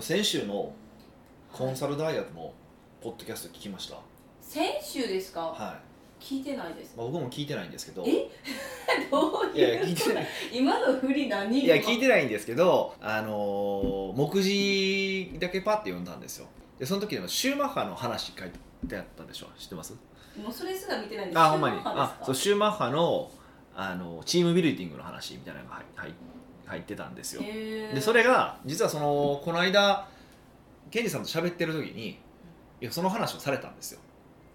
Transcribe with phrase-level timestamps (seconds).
[0.00, 0.72] 先週の
[1.52, 2.52] コンサルダイヤの
[3.00, 3.96] ポッドキャスト聞きました？
[4.40, 5.40] 先週ですか？
[5.40, 5.78] は
[6.20, 6.94] い、聞いてないです。
[6.96, 8.04] まあ、僕も聞いてないんですけど。
[8.06, 8.28] え？
[9.10, 10.26] どういやいいうや聞いてない。
[10.52, 16.46] 今の振り何いや聞いてないんですけどあのー目次だけパッて読んだんですよ。
[16.78, 18.50] でその時のシューマッハの話書い
[18.88, 19.46] てあったでしょ？
[19.58, 19.92] 知ってます？
[20.36, 21.38] もうそれすら見てないんです。
[21.38, 21.76] あほんまに。
[21.78, 23.30] シューマッハあそうシューマッハの
[23.74, 26.14] あのチームビルディングの話みたいなのが入入
[26.70, 27.42] 入ってたんですよ。
[27.42, 30.06] でそれが実はそのこの間
[30.90, 32.10] ケンジさんと喋ってる時に
[32.80, 34.00] いやその話をされたんですよ。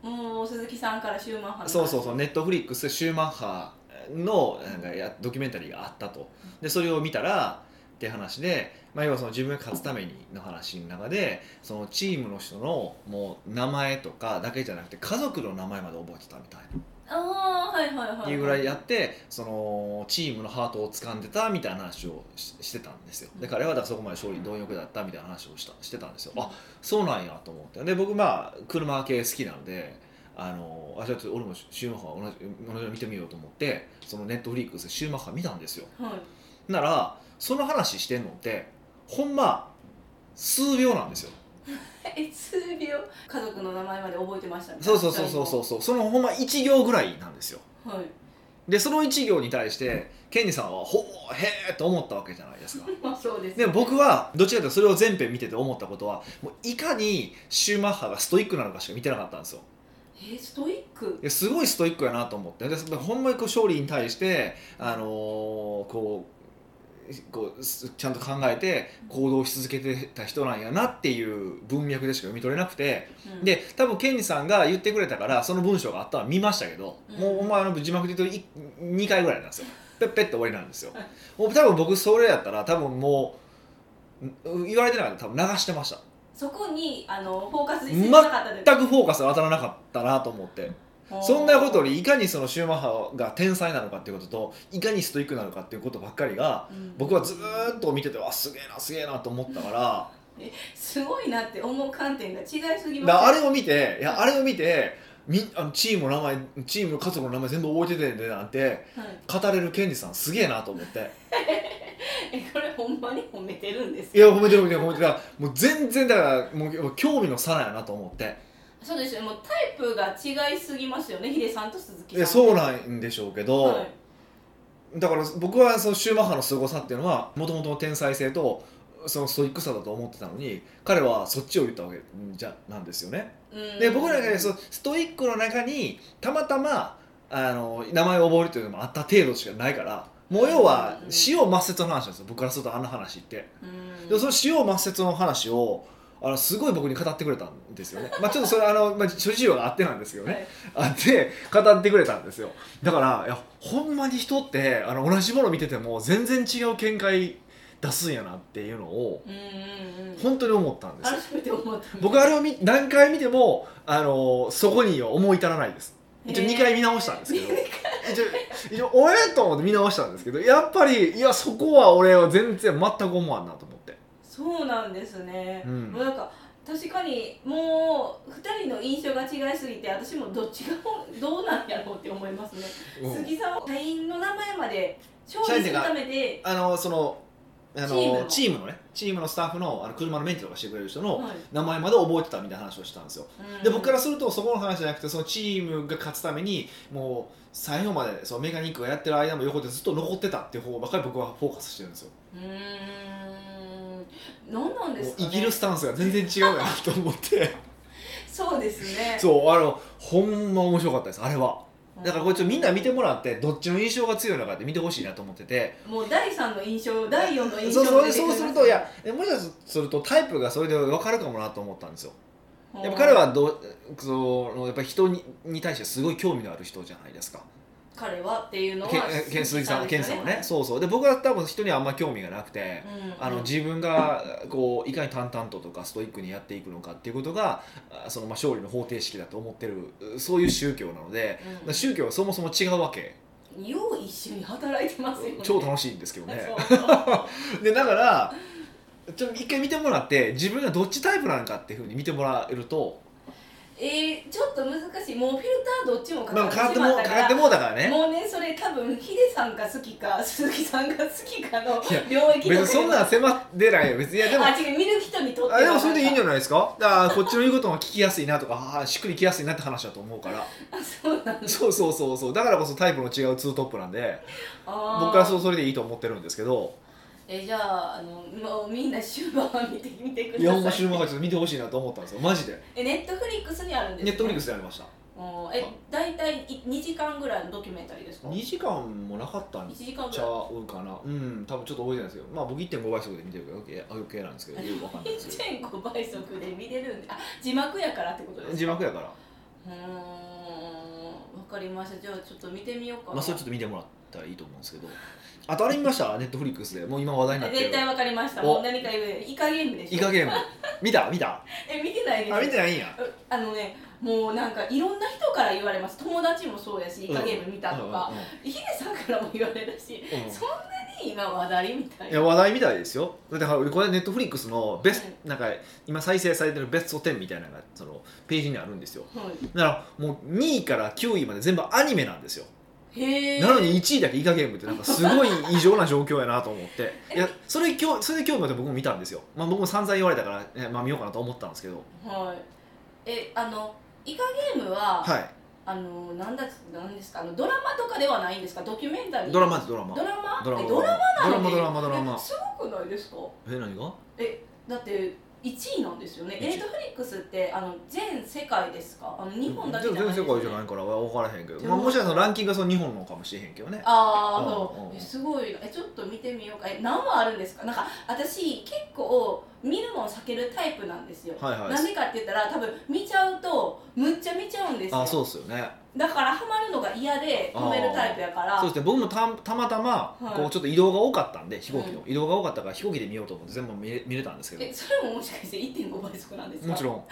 [0.01, 1.71] もう鈴木さんからシューマッハの話。
[1.71, 3.73] そうそうそうネットフリックスでシューマッハ
[4.13, 6.29] のなんかやドキュメンタリーがあったと。
[6.61, 7.61] でそれを見たら
[7.95, 16.65] って話で、まあ、要はその自分が勝つためにの話の中でそのチームの人のもう名前とかだけじゃなくて家族の名前まで覚えてたみたいあ
[17.07, 18.35] あはいはいはい、ない。
[18.35, 23.29] うぐらいやってそのチームのハートを掴んでたみたいな話をししてたんですよ。
[23.39, 26.33] で彼はだからそこまで勝利貪欲だったみたいな話をしたしてたんですよ。
[26.37, 27.83] あそうなんやと思って。
[27.83, 29.99] で僕まあ車系好きなんで
[30.35, 35.85] あのあじゃあちょっと俺もシューマッハ同じ同じように見てみようと思ってそのネットフリックスでシューマッハ見たんですよ。
[35.99, 36.71] はい。
[36.71, 38.67] ならその話してんのって
[39.07, 39.71] ほんま
[40.35, 41.31] 数秒なんですよ
[42.03, 42.97] え数秒。
[43.27, 45.81] 家族の名前まで覚えてましたねそうそうそうそうそうそう。
[45.81, 47.59] そのほんま1行ぐらいなんですよ。
[47.85, 48.05] はい。
[48.69, 52.85] でその1行に対してケンジさんはほうへえと思ったわけじゃないですか。
[53.01, 59.61] まあそうですでも僕はどっちかというとそれを全編見てて思ったことはもういかにシューマッハがストイックなのかしか見てなかったんですよ。
[60.17, 61.19] えストイック？
[61.21, 62.67] ですごいストイックやなと思って。
[62.67, 66.34] でほんまにこう勝利に対して、あのーこう
[67.31, 73.09] こうすちゃんと考えて行動し続けてた人なんやなっていう文脈でしか読み取れなくて
[73.39, 73.43] うん。
[73.43, 77.19] で多分ケンジさんが言ってくれたからその文章があったのは見ましたけど、うん。
[77.19, 78.37] もうお前の字幕で言うと
[78.81, 79.67] 2回ぐらいなんですよ。
[79.99, 80.91] ペッペッて終わりなんですよ。
[80.93, 83.37] はいもう多分僕それやったら多分も
[84.43, 85.25] う言われてなかった。
[85.27, 85.99] ら多分流してました。
[86.35, 90.69] そこにあのフォーカスしてなかったで全くフォーカスが当たらなかったなと思って
[91.21, 96.95] そんなことにいかにそのシューマッハが天才なのかっていうことといかにストイックなのかっていうことばっかりがうん。
[96.97, 100.09] 僕はずーっと見ててわすげえなすげえなと思ったから。
[100.73, 102.47] すごいなって思う観点が違い
[102.79, 103.25] すぎます。
[103.27, 104.97] あれを見ていやあれを見て
[105.27, 111.11] みあのチームの名前チームの家族の名前全部覚えててんでなんてはい、語れるケンジさんすげえなと思って。
[112.31, 115.07] えこれほんまに褒めてるんですいや褒めてる褒めてる褒めてる。
[115.39, 118.35] もう全然だからもう興味の差なんやなと思って
[118.85, 121.31] そうですよもうタイプが違いすぎますよね。
[121.31, 124.99] ヒデさんと鈴木さんえそうなんでしょうけど、はい。
[124.99, 128.63] だから僕はそのシューマッハの凄さっていうのはもともとの天才性と
[129.07, 131.99] そのストイックさだと思ってたのに彼はそっちを言ったわけ
[132.33, 133.33] じゃなんですよね。
[133.51, 133.79] うん。
[133.79, 136.97] で僕らがねそのストイックの中にたまたま
[137.31, 141.09] あの名前を覚えるというのもあった程度しかないからもう要はうん。
[141.27, 142.25] 塩抹殺の話なんですよ。
[142.27, 143.47] 僕からするとあんな話って。
[143.63, 144.09] うん。
[144.09, 145.87] でその塩抹殺の話を
[146.25, 148.09] あのすごい僕に語ってくれたんですよね。
[148.19, 150.47] まあちょっとそれあの、まあ、諸事情があってなんですけどね。
[150.73, 150.89] はい。
[150.89, 152.49] あって語ってくれたんですよ。
[152.81, 157.37] だからいやほんまに人ってあの同じもの見てても全然違う見解
[157.79, 159.23] 出すんやなっていうのを
[160.23, 161.11] 本当に思ったんです
[162.01, 165.95] 僕あれを見何回見てもあのそこには思い至らないです。
[166.25, 167.45] 一応2回見直したんですけど。
[167.53, 167.55] 一応
[168.71, 173.74] 一応おえと思って見直したんですけどやっぱりいやそこは俺は全然全く思わんなと思って
[174.35, 175.91] そうなんですね、うん。
[175.93, 176.29] もうなんか
[176.67, 180.75] 確かにもう2人の印象が違いすぎて私もどっちが
[181.21, 182.65] どうなんやろうって思いますね、
[183.01, 183.15] うん。
[183.15, 187.17] 杉さんは社員の名前まで勝利するためで、あのその
[187.77, 188.65] あのチームの。
[188.65, 191.31] ねチームのスタッフのあの車のメンテとかしてくれる人のはい。
[191.51, 193.27] 名前まで覚えてたみたいな話をしたんですよ。
[193.57, 193.63] うん。
[193.63, 203.44] で僕からするとそこの話じゃなくてそのチームが勝つためにもう最後までそのメカニックがやってる間も横でずっと残ってたっていう方ばっかり僕はフォーカスしてるんですよ、うーん
[204.49, 207.53] 何なんですか、ね、生きるスタンスが全然違うなと思って。
[208.31, 209.17] そうですね。
[209.19, 211.63] そうあのほんま面白かったですあれは。
[212.03, 215.77] だからこれちょっとみんな見てもらってどっちの印象が強いのかって見てほしいなと思ってて。
[215.87, 222.11] もう第3の印象第4の印そうそうそうするといやえもしかするとタイプがそれで分かるかもなと思ったんですよ。
[222.75, 222.79] う。
[222.79, 223.59] んやっぱ彼はどう
[223.97, 227.39] そのやっぱ人にに対してすごい興味のある人じゃないですか
[227.95, 230.79] 彼はっていうのはけけん鈴木さん、ケンさんはね、そうそう。
[230.79, 232.83] で僕は多分人にはあんま興味がなくて、
[233.19, 233.25] うん。
[233.25, 241.73] あの自分がこういかに淡々ととかストイックにやっていくのかっていうことがあそのまあ勝利の方程式だと思ってるそういう宗教なので、うん。
[241.73, 243.15] 宗教はそもそも違うわけ。
[243.57, 245.39] よう一緒に働いてますよね。
[245.41, 246.49] 超楽しいんですけどね。
[247.63, 248.33] でだから
[249.15, 253.04] ちょっと一回見てもらって自分がどっちタイプなのかっていうふうに見てもらえると
[253.77, 255.15] えー、ちょっと難しい。
[255.15, 255.45] もうフィル
[255.85, 257.15] ターどっちもかまあかってもまったから。
[257.15, 257.89] かかってもうだからね。
[257.89, 264.17] もうねそれ多分ヒデさんが好きか鈴木さんが好きかの領域別にそんなん迫ってないよ別に。
[264.17, 266.75] いやでもあ違う見る人にとってあでもそれでいいんじゃゃないですか？
[266.79, 270.45] だからこっちの言うことも聞きやすいなとかしっくりきやすいなって話だと思うから。
[270.79, 271.47] そうなんだ。
[271.47, 272.33] そうそうそうそう。
[272.33, 274.19] だからこそタイプの違うツートップなんで。
[274.65, 276.73] 僕はそうそれでいいと思ってるんですけど
[277.27, 280.41] えじゃああのもうみんな終盤見てみてください。
[280.41, 282.19] いやほんま週末ちょっと見てほしいなと思ったんですよ。
[282.21, 282.61] マジで。
[282.75, 284.85] えネットフリックスにあるんですネットフリックススでやりました。
[285.53, 290.99] え大体い2時間ぐらいのドキュメンタリーですか？2時間もなかったん1時間ぐちゃらうかな。
[291.05, 292.27] うん多分ちょっと覚えてないですけど。
[292.35, 294.61] まあ僕1.5倍速で見てるから余計なんですけど。
[294.61, 297.07] よくわかんないいですけど1.5倍速で見れるんで。
[297.09, 298.57] あ字幕やからってことですか？
[298.57, 299.11] 字幕やから。
[299.67, 299.95] うーん
[301.39, 302.01] わかりました。
[302.01, 304.87] じゃあちょっと見てみようかな、まあそれちょっと見てもらったらいいと思うんですけど
[305.47, 306.17] あとあれ見ました？
[306.17, 306.87] ネットフリックスで。
[306.87, 307.61] もう今話題になってる。
[307.65, 308.41] 絶対わかりました。
[308.41, 308.45] お。
[308.55, 309.03] もう何か言う。
[309.27, 310.31] イカゲームでしょイカゲーム。
[310.81, 311.07] 見た？
[311.11, 311.43] 見た？
[311.69, 312.35] え見てないです。
[312.35, 312.97] あ見てないんや。
[313.29, 315.99] あのねもうなんかいろんな人から言われます。
[315.99, 318.11] 友達もそうやしイカゲーム見たとか、
[318.43, 320.55] ヒデさんからも言われるし、うんそんな
[321.03, 322.11] に今話題みたいな。
[322.11, 323.15] いや話題みたいですよ。
[323.31, 325.45] だからこれネットフリックスのベスト、なんか
[325.85, 329.05] 今再生されてるベスト10みたいなのがそのページにあるんですよ。
[329.15, 329.35] はい。
[329.55, 332.45] だからもう2位から9位まで全部アニメなんですよ
[333.41, 336.93] なのに1位だけイカゲームってなんかすごい異常な状況やなと思って。
[337.15, 341.83] いやそれ今日それで興味持って僕も見たんですよ、まあ、僕も散々言われたから、ねまあ、見ようかなと思ったんですけど。
[342.05, 342.37] はい。
[343.05, 343.75] えあの
[344.05, 344.23] イカ
[344.55, 345.29] ゲームは、はい。
[345.67, 347.21] あのなんだなんですか？
[347.21, 348.61] あのドラマとかではないんですか？
[348.61, 349.31] ドキュメンタリー？
[349.33, 349.95] ドラマですドラマ。
[349.95, 350.41] ドラマ？
[350.43, 353.17] ドラマえドラマドラマドラマすごくないですか？
[353.49, 353.91] え何が？
[354.19, 355.15] えだって
[355.45, 356.37] 1位なんですよね。
[356.37, 356.47] 一位。
[356.47, 359.15] ネットフリックスってあの全世界ですか？
[359.19, 363.81] あの日本だけじゃない全然世界じゃいないから分からへんけど、まあ、もしかしたらランキングがその日本のかもしれへんけどね。
[363.85, 364.43] ああう。
[364.43, 365.53] んそうすごい。
[365.53, 366.67] なえちょっと見てみようか。
[366.67, 367.65] え何話あるんですか？
[367.65, 371.69] なんか私結構見るのを避けるタイプなんですよ、はいはい。
[371.73, 375.01] なんでかって言ったら多分見ちゃうとむっちゃ見ちゃうんですよ。
[375.01, 378.59] あそうっすよねだからハマるのが嫌で止めるタイプやから。
[378.59, 378.83] そうですね。
[378.85, 380.35] 僕もたたまたまはい。
[380.35, 384.63] こうちょっと移動が多かったんで飛行機の、移動が多かったから飛行機で見ようと思って全部見れ見れたんですけど。
[384.65, 386.71] えそれももしかして1.5倍速なんですか？
[386.71, 387.03] もちろん。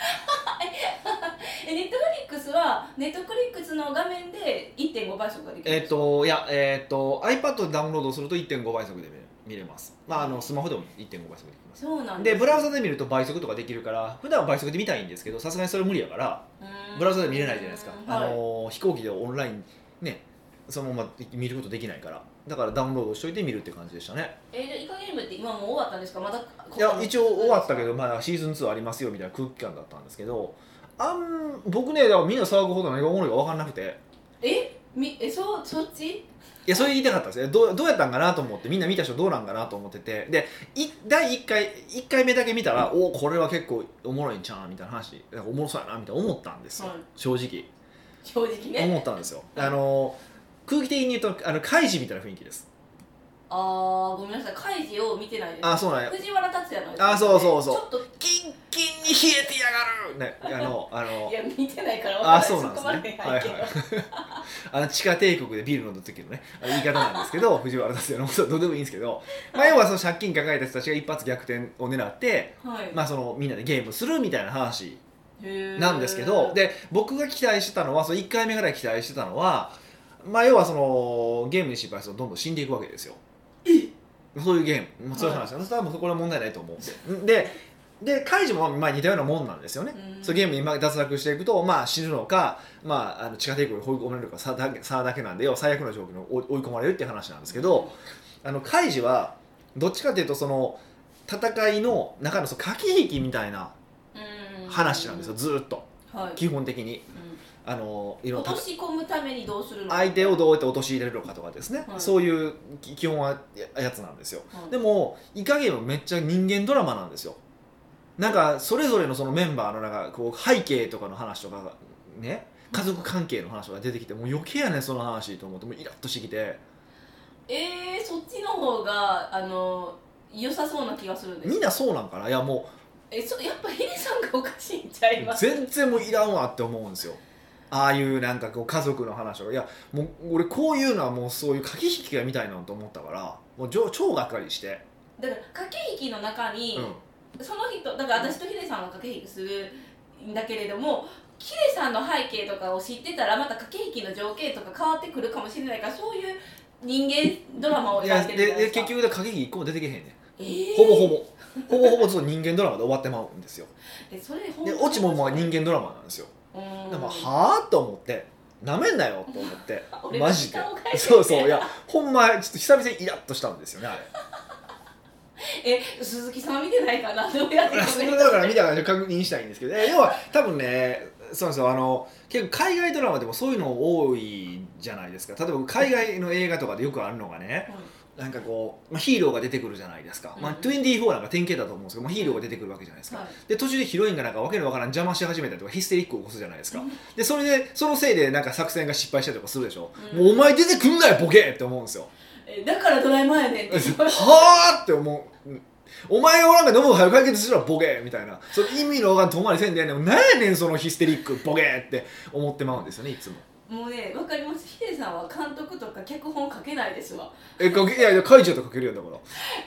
[1.66, 5.96] えネットフリックスはネットフリックスの画面で1.5倍速ができるんえっ、ですか？
[5.96, 9.96] といやえっ、と iPad でダウンロードすると1.5倍速で見れ見れます。
[10.08, 11.82] まああのスマホでも1.5倍速できます。
[11.82, 16.46] そうなんでブラウザで見ると倍速とかできるから普段は倍速で見たいんですけどさすがにそれ無理やから
[16.98, 18.30] ブラウザで見れないじゃないですか、あはい。
[18.36, 19.64] の飛行機でオンライン
[20.02, 20.22] ね
[20.70, 22.24] そのまま見ることできないから。
[22.48, 24.38] だからダウンロードしといて見るって感じでしたね。
[24.52, 26.20] えじゃあイカゲームって今もう終わったんですか？
[26.20, 30.54] まだいや一応終わったけど、まあ、シーズン2ありますよみたいな空気感だったんですけど
[30.98, 33.98] あん僕ねだからみんな騒ぐほど何がおもろいか分かんなくて。
[34.42, 34.73] え？
[34.96, 36.08] みえそうそっち？
[36.08, 36.26] い
[36.66, 37.40] やそれ言いたかったんです。
[37.40, 40.28] よどうどうやったんかなと思ってみんな見た人どうなんかなと思ってて。
[40.30, 45.24] でい第1回一回目だけ見たらおこれは結構おもろいんちゃうみたいな話。
[45.32, 47.66] なんかおもろそうやなみたいな思ったんですよ、はい正直。
[48.24, 48.86] 正直ね。
[48.86, 49.44] 思ったんですよ。
[49.58, 50.16] あの
[50.66, 52.70] 空気的に言うとあのカイジみたいな雰囲気です
[53.56, 54.54] あーごめんなさい。
[54.56, 55.60] カイジを見てないです。
[55.62, 56.10] あそうなんや。
[56.10, 57.76] 藤原竜也のあそうそうそう。
[57.76, 58.06] ちょっと。
[58.18, 60.18] キンキンに冷えてやがる。
[60.18, 60.38] ね。
[60.42, 61.30] あのあの。
[61.30, 62.48] いや見てないから分からあない。
[62.48, 63.20] そうなんですね。
[63.20, 63.44] はいはい。
[64.72, 69.22] あの地下帝国でビール飲んだ時のね言い方なんですけど 藤原竜也のことはどうでもいいんですけど、
[69.54, 72.92] まあ、要はその借金抱えた人たちが一発逆転を狙って、はい。
[72.94, 74.98] まあ、そのみんなでゲームするみたいな話
[75.80, 79.72] なんですけどで僕が期待してたのはその1回目ぐらい期待してたのは、
[80.26, 83.16] まあ、要はそのゲームに失敗するとどんどん死んでいくわけですよ
[84.42, 85.10] そういうゲーム。
[85.10, 86.78] もうそういう話これは問題ないと思
[87.08, 87.14] う。
[87.14, 87.48] んで
[88.02, 90.24] ででカイジもまあ似たようなもんなんですよね、うん。
[90.24, 97.94] そうゲームにまあ脱落していくと、まあ、死ぬのか、まあ、あの地下帝国に追い込まれるかさだけさだけなんで最悪な状況に追い込まれるっていう話なんですけど、
[98.44, 99.36] あのカイジは
[99.78, 100.78] どっちかというとその
[101.32, 103.72] 戦いの中のその駆け引きみたいな
[104.16, 104.70] うん。
[104.70, 105.36] 話なんですよ。
[105.36, 105.86] ずーっと。
[106.12, 106.36] はい。
[106.36, 107.04] 基本的に。
[107.18, 107.23] うん
[107.66, 109.90] あのいろんな落とし込むためにどうするの？
[109.90, 112.00] か相手をどうやって陥れるのかとかですね、はい。
[112.00, 113.40] そういうき基本は
[113.76, 114.42] ややつなんですよ。
[114.52, 114.72] はい。
[114.72, 117.36] でもイカゲームめっちゃ人間ドラマなんですよ。
[118.18, 121.74] なんかそれぞれのそのメンバーのなんかこう背景とかの話とかが
[122.20, 126.58] ね家族関係の話とか出てきてもう余計やねその話と思ってもうイラッとしてきて。
[127.46, 129.98] えー、そっちの方があの
[130.34, 132.30] 良さそうな気がするんですみんなそうなんかな？
[132.30, 132.70] いやも
[133.12, 135.46] えそやっぱヒデさんがおかしいんちゃいうます？
[135.46, 137.14] 全然もういらんわって思うんですよ
[137.74, 139.52] ああいうなんかこう家族の話とか。
[139.52, 144.80] いやもう俺こういうのはもうそういう駆け引きが見たいなと思ったからもう超超がっかりして、
[145.20, 149.72] だから駆け引きの中に、うん、その人だから私とヒデさんは駆け引きする
[150.24, 151.08] んだけれども
[151.40, 156.38] ヒデさんの背景とかを知ってたらまた駆け引きの条件とか変わってくるかもしれないからそういう
[156.84, 158.80] 人間ドラマをいややってるじゃないでですか。
[158.82, 160.04] で結局で駆け引き一個も出てけへんねん。
[160.38, 160.76] えー。
[160.78, 161.16] ほぼほぼ。
[161.70, 163.66] ほぼほぼ人間ドラマで終わってまうんですよ。
[164.12, 166.28] えそれ本で当オチもまあ人間ドラマなんですよ。
[166.28, 167.68] うんでもはあ？
[167.70, 168.26] と思って。
[168.62, 169.26] なめんなよ。
[169.34, 169.84] と思って。
[170.20, 170.60] マジで。
[170.98, 171.46] そうそう。
[171.46, 174.00] いやほんまちょっと久々にイラッとしたんですよねあれ。
[175.66, 177.30] え鈴木さん見てないかな？
[177.30, 179.76] どうやってそれだから見たから確認したいんですけど。
[179.76, 181.70] え要は多分ねそうですよ。
[181.70, 185.36] あの結構海外ドラマでもそういうの多いじゃないですか。
[185.44, 187.68] 例えば海外の映画とかでよくあるのがね
[188.18, 193.28] なんかこう、まあ、ヒーローが出てくるじゃないですか、まあ、うん24なんか典型だと思うんですけど、まあ、ヒーローが出てくるわけじゃないですか、はい。
[193.48, 196.92] で途中でヒロインがなんかわけのわからん邪魔し始めたりとかヒステリックを起こすじゃないですか、うん。
[197.16, 200.20] でそれでそのせいでなんか作戦が失敗したりとかするでしょ、うん。
[200.20, 202.08] もうお前出てくんなよボケって思うんですよ。
[202.46, 203.78] えだからドラえもんやねんって。
[204.04, 205.50] はあって思う。
[205.50, 205.62] うん
[206.10, 208.40] お前がおらんが飲む早く解決しろボケみたいな。
[208.52, 210.04] それ意味のわかん遠回りせんでやねん。
[210.04, 213.36] なんやねんそのヒステリックボケって思ってまうんですよねいつも
[213.74, 214.68] もうねわかります。
[214.68, 217.32] ヒデさんは監督とか脚本書けないですわ。
[217.58, 219.18] えかけいやいや書いちゃうと書けるよだから。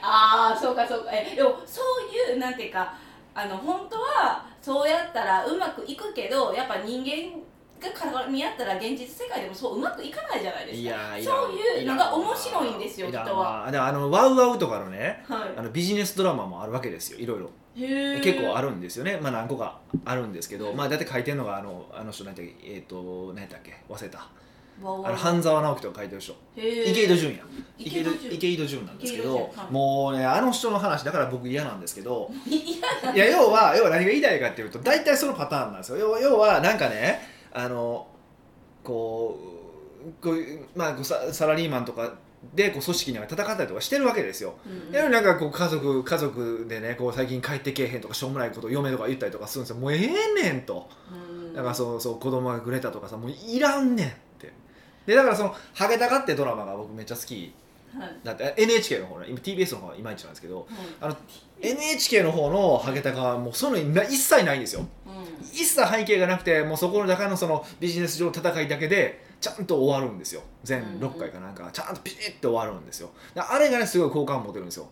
[0.01, 2.93] ああそうかそうかえでもそういうなんていうか
[3.35, 7.37] あの本当はそうやったらうまくいくけどやっぱ人間
[7.79, 10.81] が絡み合ったら現実世界でもそううまくいかないじゃないですか。
[10.81, 13.71] いやいらんそういうのが面白いんですよいらん人はわ。
[13.71, 19.19] でもあのワウワウとかのねはあのビジネスドラマもあるわけですよいろいろ結構あるんですよね。
[19.21, 23.75] まあ何個かあるんですけどまあ大体書いてるのがあのあの人何だっけえっ、と何やったっけ？
[23.89, 24.27] 忘れた。
[24.79, 26.35] あの半沢直樹とか書いてる人。
[26.55, 27.37] 池池井戸潤や
[27.77, 35.97] 池井戸池井戸潤なんですけどはいもうねあの人の話だから僕嫌なんですけど いや要は要は何が言いたいかっていうと大体そのパターンなんですよ。
[35.97, 38.07] 要は要はなんかねあの
[38.83, 39.39] こ
[40.07, 40.37] うこう
[40.75, 42.13] まあサラリーマンとか
[42.53, 44.55] でこう組織には戦ったりとかしてるわけですよ。
[44.65, 49.77] うんやるなんかこう家族家族でねこう最近帰ってけえへんとかしょうもないことを嫁とか言ったりとかするんですよ。
[49.77, 50.89] もうええねんと。
[51.11, 51.53] うん。
[51.53, 54.53] だからそうそう子供がくれたとかさもういらんねんって。
[55.05, 57.53] でだからその「ハゲタカ」ってドラマが僕めっちゃ好き。
[57.97, 58.15] はい。
[58.23, 59.27] だって NHK の方ね。
[59.29, 60.67] 今 TBS の方はいまいちなんですけどはい。
[61.01, 61.17] あの
[61.61, 64.85] NHK の方のハゲタカはもうそういうのな一切ないんですよ。
[65.05, 65.45] うん。
[65.45, 70.41] 一切背景がなくてもうそこの中のそのビジネス上の戦いだけでちゃんと終わるんですよ。
[70.63, 71.69] 全うん6回かなんか。
[71.71, 73.09] ちゃんとピシッと終わるんですよ。
[73.35, 74.87] だあれがねすごい好感持てるんですよ。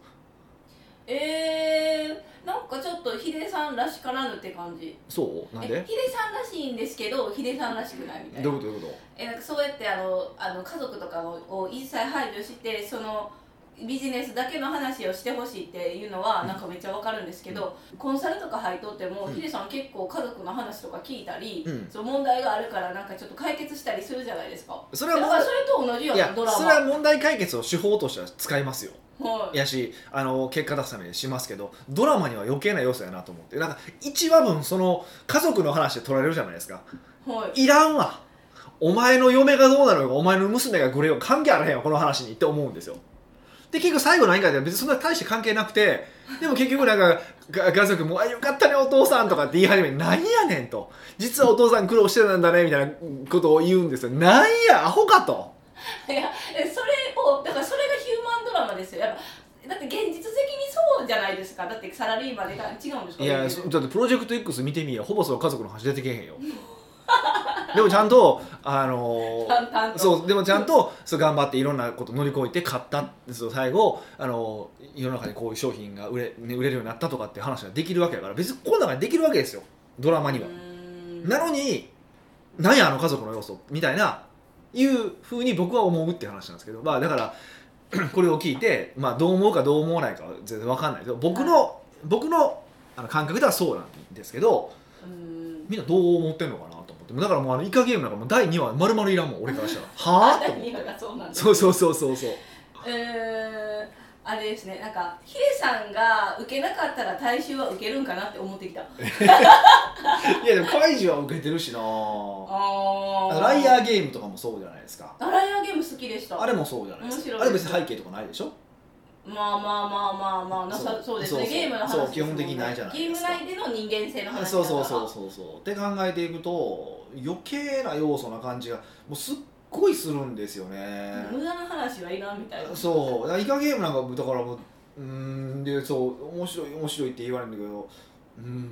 [1.07, 4.97] えー、なんかちょっとヒデさんらしからぬって感じ。
[5.09, 5.55] そう？
[5.55, 5.79] なんで？
[5.79, 8.49] えヒデさんらしいんですけどヒデさんらしくないみたいな。
[8.49, 13.31] どういうことどういうこえなんかそうやってあのあの家族とかをを一切排除してその
[13.84, 16.48] ビジネスだけの話をしてほしいっていうのはうん。
[16.48, 19.34] なんかめっちゃわかるんですけど、コンサルとか入っとっても、うん。
[19.34, 21.88] ヒデさん結構家族の話とか聞いたり、うん。
[21.89, 24.74] その問題があるからなんかちょっと解決したりするじゃないですか。
[24.91, 26.58] とそれはもうだからそれと同じようなドラマ。
[26.58, 28.91] それは問題解決を手法としては使いますよ。
[29.20, 29.58] はい。
[29.58, 33.58] やしあの結果出すためにしますけどドラマには余計な要素やなと思って。
[33.58, 36.82] なんか1話分その家族の話で取られるじゃないですか。
[37.25, 37.63] はい。
[37.63, 38.25] いらんわ。
[38.79, 42.98] お前の嫁がどうなのかお前の娘がグレよ関係あらへんわこの話にって思うんですよ
[43.75, 46.08] で結局最後何かって別にそんな大して関係なくて
[46.39, 52.91] でも結局なんかが家族も「あよかったねお父さん」とかって言い始めて「なんやねん」と「実はお父さん苦労してたんだね」みたいな
[53.29, 54.10] ことを言うんですよ。
[54.12, 55.53] なんやアホかと。
[56.10, 59.01] いやえそれをだからそれがヒューマンドラマですよ。
[59.01, 60.24] やっぱだって現実的に
[60.98, 61.65] そうじゃないですか。
[61.67, 63.24] だってサラリーマンで違うんですか？
[63.24, 66.36] いやそだってプロジェクト X 見てみやほぼその家族の話出てけへんよ
[67.75, 69.48] でもちゃんとあの
[69.98, 73.10] そうでもちゃんとそう頑張っていろんなこと乗り越えて買った。
[73.32, 79.63] そう最後あの世の中にこういう商品が売れ,、ね、売れるようになったとかって話ができるわけだから別にこのができるわけですよ。
[80.00, 80.48] ドラマには。
[81.25, 81.89] なのに
[82.58, 84.24] 何やあの家族の要素みたいな
[84.74, 87.34] いうふうに僕は思うって話なんですけどまあだから
[88.13, 92.62] これを聞いて、まあ、どう思うかどう思わないかは全然わかんないけど僕の、僕の
[92.98, 94.72] あの感覚ではそうなんですけど
[95.70, 96.75] みんなどう思ってんのかな
[97.05, 99.88] ってだからもうあのイカゲームなんかもう第2話丸々いらんもん俺からしたら。
[99.95, 100.39] はあ？
[100.39, 102.29] 第二話がそうなんですそうそうそうそうそう。
[102.88, 104.79] えーあれですね。
[104.81, 108.81] なんかヒデさんが受けなかったら大衆は受けるんかなって思ってきた。
[108.81, 108.85] あ
[110.43, 111.79] いやでもカイジは受けてるしな。
[111.79, 115.13] あライアーーゲームとかもそうじゃないですか。
[115.19, 116.41] あライアーゲーム好きでした。
[116.41, 117.24] あれもそうじゃないですか。
[117.24, 117.41] 面白い。
[117.41, 118.51] あれ別に背景とかないでしょ？
[119.27, 121.48] まあまあまあまあまあなさそうですね。
[121.48, 123.29] ゲームの話基本的にないじゃないですか。
[123.29, 125.58] ゲーム内での人間性の話そうそうそうそうそう。
[125.58, 129.36] って考えていくと余計な要素な感じがもうすっ
[129.70, 132.75] ごいするんですよね、無駄な話はいらんみたいな。
[132.75, 133.41] そう。
[133.41, 134.60] イカゲームなんかだからもう
[134.98, 137.89] うーんでそう面白い面白いって言われるんだけど
[138.38, 138.63] うーん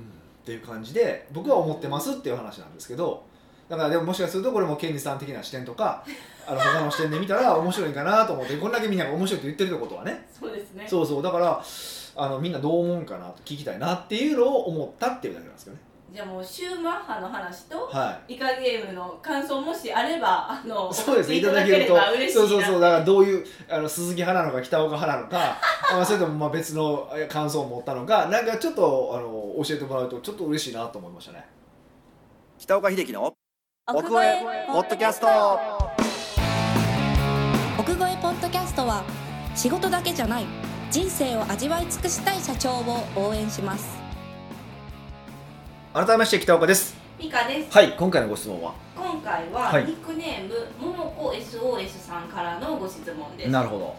[0.42, 3.24] っていう感じで僕は思ってますっていう話なんですけど
[3.68, 6.04] だからでももしかするとこれもケンジさん的な視点とか
[6.46, 10.26] あの他の視点で見たら面白いかなと思ってこんだけみんなが面白いって言ってるってことはね。
[10.38, 10.86] そうですね。
[10.88, 11.64] そうそうだから
[12.16, 15.82] あのみんなどう思うんかなと聞きたいなっていうのを思ったっていうだけなんですけどね。
[16.14, 18.34] じゃあもうシューマッハの話とはい。
[18.34, 21.94] イカゲームの感想もしあればあのそうですね、いただけると。
[21.94, 22.48] ば嬉しいな。
[22.48, 25.56] そうそうそうだからどういうあの鈴木派なのか北岡派なのか
[25.90, 31.44] あまあそれともまあ別のえ感想を持ったのかなんかちょっとあの教えてもらうとちょっと嬉しいなと思いましたね。
[32.58, 33.34] 北岡秀樹の
[33.86, 35.26] 奥越えポッドキャスト
[37.84, 39.04] 奥越えポッドキャストは
[39.54, 40.46] 仕事だけじゃない
[40.90, 43.98] 人生を味わい尽くしたい社長を応援します。
[45.92, 46.96] 改めまして北岡です。
[47.18, 47.76] ミカです。
[47.76, 48.72] はい今回のご質問は？
[48.96, 49.84] 今回ははい。
[49.84, 53.50] ニックネームももこ SOS さんからのご質問です。
[53.50, 53.94] なるほど。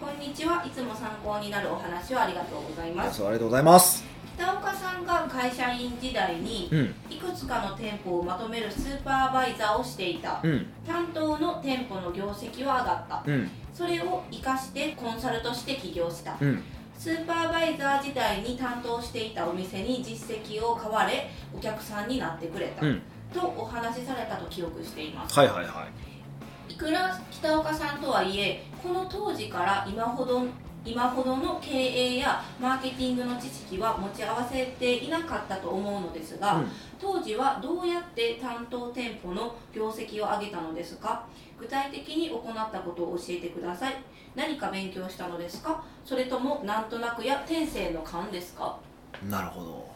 [0.00, 0.64] こんにちは。
[0.64, 3.22] いつも参考になるお話をありがとうございます。
[3.22, 4.02] ありがとうございます
[4.36, 6.94] 北岡さんが会社員時代にうん。
[7.10, 10.40] いくつかの店舗をまとめるスーパーバイザーをしていた。
[10.42, 10.66] うん。
[10.86, 13.22] 担当の店舗の業績は上がった。
[13.26, 13.50] うん。
[13.72, 16.36] それを生かしてコンサルとして起業した。
[16.40, 16.62] うん。
[16.98, 23.02] スーパーバイザー時代に担当していたお店に実績を買われお客さんになってくれた、うん。
[23.32, 25.38] とお話しされたと記憶しています。
[25.38, 25.86] はいはいは
[26.68, 26.72] い。
[26.72, 30.44] いくら北岡さんとはいえこの当時から今ほど
[30.86, 36.68] 今ほどの経営やマーケティングの知識は持ち合わせていなかったと思うのですが、うん。
[36.98, 41.26] 当時はどうやって担当店舗の業績を上げたのですか？
[41.58, 43.94] 具体的に行ったことを教えてください。
[44.36, 45.82] 何か勉強したのですか？
[46.04, 48.78] それともなんとなくや天性の勘ですか？
[49.28, 49.88] なるほど。